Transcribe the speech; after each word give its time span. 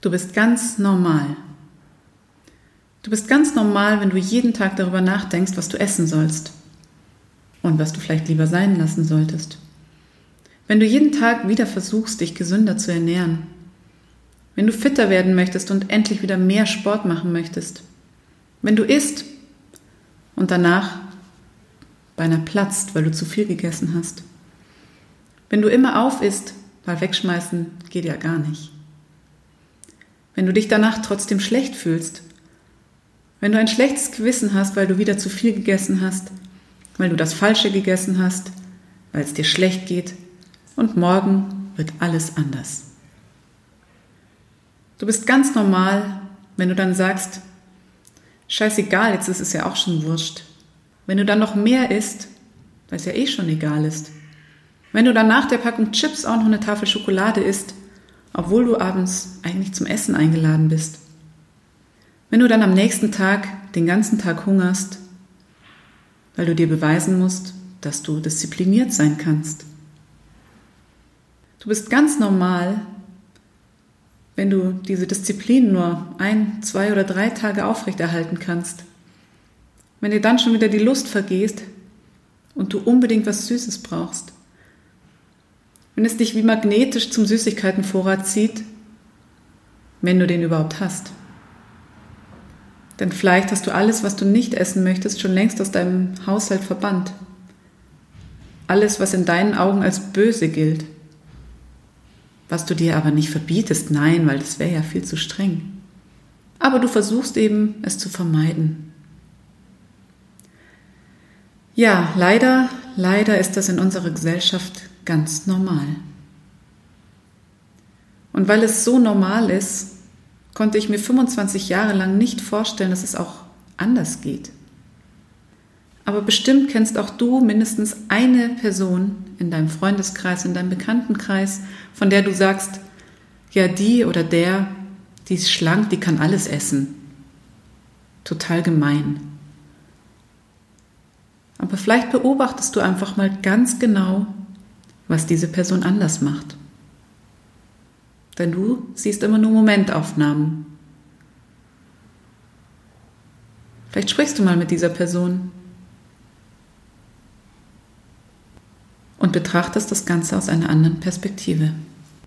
Du 0.00 0.10
bist 0.10 0.32
ganz 0.32 0.78
normal. 0.78 1.36
Du 3.02 3.10
bist 3.10 3.26
ganz 3.26 3.54
normal, 3.54 4.00
wenn 4.00 4.10
du 4.10 4.16
jeden 4.16 4.54
Tag 4.54 4.76
darüber 4.76 5.00
nachdenkst, 5.00 5.56
was 5.56 5.68
du 5.68 5.78
essen 5.78 6.06
sollst 6.06 6.52
und 7.62 7.78
was 7.78 7.92
du 7.92 8.00
vielleicht 8.00 8.28
lieber 8.28 8.46
sein 8.46 8.76
lassen 8.76 9.04
solltest. 9.04 9.58
Wenn 10.66 10.80
du 10.80 10.86
jeden 10.86 11.12
Tag 11.12 11.48
wieder 11.48 11.66
versuchst, 11.66 12.20
dich 12.20 12.34
gesünder 12.34 12.76
zu 12.76 12.92
ernähren. 12.92 13.46
Wenn 14.54 14.66
du 14.66 14.72
fitter 14.72 15.08
werden 15.08 15.34
möchtest 15.34 15.70
und 15.70 15.90
endlich 15.90 16.22
wieder 16.22 16.36
mehr 16.36 16.66
Sport 16.66 17.04
machen 17.04 17.32
möchtest. 17.32 17.82
Wenn 18.60 18.76
du 18.76 18.84
isst 18.84 19.24
und 20.36 20.50
danach 20.50 20.98
beinahe 22.16 22.40
platzt, 22.40 22.94
weil 22.94 23.04
du 23.04 23.12
zu 23.12 23.24
viel 23.24 23.46
gegessen 23.46 23.94
hast. 23.96 24.22
Wenn 25.48 25.62
du 25.62 25.68
immer 25.68 26.04
auf 26.04 26.20
isst, 26.20 26.54
weil 26.84 27.00
wegschmeißen 27.00 27.66
geht 27.90 28.04
ja 28.04 28.16
gar 28.16 28.38
nicht. 28.38 28.72
Wenn 30.38 30.46
du 30.46 30.52
dich 30.52 30.68
danach 30.68 31.02
trotzdem 31.02 31.40
schlecht 31.40 31.74
fühlst, 31.74 32.22
wenn 33.40 33.50
du 33.50 33.58
ein 33.58 33.66
schlechtes 33.66 34.12
Gewissen 34.12 34.54
hast, 34.54 34.76
weil 34.76 34.86
du 34.86 34.96
wieder 34.96 35.18
zu 35.18 35.30
viel 35.30 35.52
gegessen 35.52 36.00
hast, 36.00 36.30
weil 36.96 37.08
du 37.08 37.16
das 37.16 37.34
Falsche 37.34 37.72
gegessen 37.72 38.22
hast, 38.22 38.52
weil 39.12 39.24
es 39.24 39.34
dir 39.34 39.42
schlecht 39.42 39.86
geht 39.86 40.14
und 40.76 40.96
morgen 40.96 41.72
wird 41.74 41.92
alles 41.98 42.36
anders. 42.36 42.84
Du 44.98 45.06
bist 45.06 45.26
ganz 45.26 45.56
normal, 45.56 46.20
wenn 46.56 46.68
du 46.68 46.76
dann 46.76 46.94
sagst, 46.94 47.40
scheißegal, 48.46 49.14
jetzt 49.14 49.28
ist 49.28 49.40
es 49.40 49.52
ja 49.52 49.66
auch 49.66 49.74
schon 49.74 50.04
wurscht. 50.04 50.44
Wenn 51.08 51.18
du 51.18 51.24
dann 51.24 51.40
noch 51.40 51.56
mehr 51.56 51.90
isst, 51.90 52.28
weil 52.90 53.00
es 53.00 53.06
ja 53.06 53.12
eh 53.12 53.26
schon 53.26 53.48
egal 53.48 53.84
ist. 53.84 54.12
Wenn 54.92 55.04
du 55.04 55.12
dann 55.12 55.26
nach 55.26 55.48
der 55.48 55.58
Packung 55.58 55.90
Chips 55.90 56.24
auch 56.24 56.36
noch 56.36 56.46
eine 56.46 56.60
Tafel 56.60 56.86
Schokolade 56.86 57.40
isst, 57.40 57.74
obwohl 58.38 58.64
du 58.64 58.78
abends 58.78 59.40
eigentlich 59.42 59.74
zum 59.74 59.88
Essen 59.88 60.14
eingeladen 60.14 60.68
bist. 60.68 61.00
Wenn 62.30 62.38
du 62.38 62.46
dann 62.46 62.62
am 62.62 62.72
nächsten 62.72 63.10
Tag 63.10 63.72
den 63.72 63.84
ganzen 63.84 64.20
Tag 64.20 64.46
hungerst, 64.46 65.00
weil 66.36 66.46
du 66.46 66.54
dir 66.54 66.68
beweisen 66.68 67.18
musst, 67.18 67.54
dass 67.80 68.02
du 68.02 68.20
diszipliniert 68.20 68.92
sein 68.92 69.18
kannst. 69.18 69.64
Du 71.58 71.68
bist 71.68 71.90
ganz 71.90 72.20
normal, 72.20 72.82
wenn 74.36 74.50
du 74.50 74.70
diese 74.86 75.08
Disziplin 75.08 75.72
nur 75.72 76.14
ein, 76.18 76.62
zwei 76.62 76.92
oder 76.92 77.02
drei 77.02 77.30
Tage 77.30 77.66
aufrechterhalten 77.66 78.38
kannst. 78.38 78.84
Wenn 80.00 80.12
dir 80.12 80.20
dann 80.20 80.38
schon 80.38 80.52
wieder 80.52 80.68
die 80.68 80.78
Lust 80.78 81.08
vergeht 81.08 81.64
und 82.54 82.72
du 82.72 82.78
unbedingt 82.78 83.26
was 83.26 83.48
Süßes 83.48 83.78
brauchst. 83.78 84.32
Wenn 85.98 86.04
es 86.04 86.16
dich 86.16 86.36
wie 86.36 86.44
magnetisch 86.44 87.10
zum 87.10 87.26
Süßigkeitenvorrat 87.26 88.24
zieht, 88.24 88.62
wenn 90.00 90.20
du 90.20 90.28
den 90.28 90.44
überhaupt 90.44 90.78
hast. 90.78 91.10
Denn 93.00 93.10
vielleicht 93.10 93.50
hast 93.50 93.66
du 93.66 93.74
alles, 93.74 94.04
was 94.04 94.14
du 94.14 94.24
nicht 94.24 94.54
essen 94.54 94.84
möchtest, 94.84 95.20
schon 95.20 95.32
längst 95.32 95.60
aus 95.60 95.72
deinem 95.72 96.12
Haushalt 96.24 96.62
verbannt. 96.62 97.10
Alles, 98.68 99.00
was 99.00 99.12
in 99.12 99.24
deinen 99.24 99.56
Augen 99.56 99.82
als 99.82 100.12
böse 100.12 100.46
gilt. 100.46 100.84
Was 102.48 102.64
du 102.64 102.76
dir 102.76 102.96
aber 102.96 103.10
nicht 103.10 103.30
verbietest, 103.30 103.90
nein, 103.90 104.24
weil 104.28 104.38
das 104.38 104.60
wäre 104.60 104.74
ja 104.74 104.82
viel 104.82 105.02
zu 105.02 105.16
streng. 105.16 105.80
Aber 106.60 106.78
du 106.78 106.86
versuchst 106.86 107.36
eben, 107.36 107.74
es 107.82 107.98
zu 107.98 108.08
vermeiden. 108.08 108.92
Ja, 111.74 112.14
leider, 112.16 112.68
leider 112.94 113.36
ist 113.40 113.56
das 113.56 113.68
in 113.68 113.80
unserer 113.80 114.10
Gesellschaft 114.10 114.82
ganz 115.08 115.46
normal. 115.46 115.86
Und 118.34 118.46
weil 118.46 118.62
es 118.62 118.84
so 118.84 118.98
normal 118.98 119.48
ist, 119.48 119.96
konnte 120.52 120.76
ich 120.76 120.90
mir 120.90 120.98
25 120.98 121.70
Jahre 121.70 121.94
lang 121.94 122.18
nicht 122.18 122.42
vorstellen, 122.42 122.90
dass 122.90 123.02
es 123.02 123.16
auch 123.16 123.36
anders 123.78 124.20
geht. 124.20 124.50
Aber 126.04 126.20
bestimmt 126.20 126.68
kennst 126.68 126.98
auch 126.98 127.08
du 127.08 127.40
mindestens 127.40 127.96
eine 128.08 128.50
Person 128.50 129.16
in 129.38 129.50
deinem 129.50 129.70
Freundeskreis, 129.70 130.44
in 130.44 130.52
deinem 130.52 130.68
Bekanntenkreis, 130.68 131.62
von 131.94 132.10
der 132.10 132.20
du 132.22 132.34
sagst, 132.34 132.80
ja, 133.52 133.66
die 133.66 134.04
oder 134.04 134.24
der, 134.24 134.68
die 135.28 135.34
ist 135.34 135.50
schlank, 135.50 135.88
die 135.88 136.00
kann 136.00 136.18
alles 136.18 136.46
essen. 136.46 136.94
Total 138.24 138.62
gemein. 138.62 139.20
Aber 141.56 141.78
vielleicht 141.78 142.12
beobachtest 142.12 142.76
du 142.76 142.80
einfach 142.80 143.16
mal 143.16 143.34
ganz 143.40 143.78
genau, 143.78 144.26
was 145.08 145.26
diese 145.26 145.48
Person 145.48 145.82
anders 145.82 146.20
macht. 146.20 146.56
Denn 148.38 148.52
du 148.52 148.86
siehst 148.94 149.22
immer 149.22 149.38
nur 149.38 149.50
Momentaufnahmen. 149.50 150.66
Vielleicht 153.90 154.10
sprichst 154.10 154.38
du 154.38 154.44
mal 154.44 154.56
mit 154.56 154.70
dieser 154.70 154.90
Person 154.90 155.50
und 159.18 159.32
betrachtest 159.32 159.90
das 159.90 160.04
Ganze 160.04 160.36
aus 160.36 160.48
einer 160.48 160.68
anderen 160.68 161.00
Perspektive. 161.00 161.72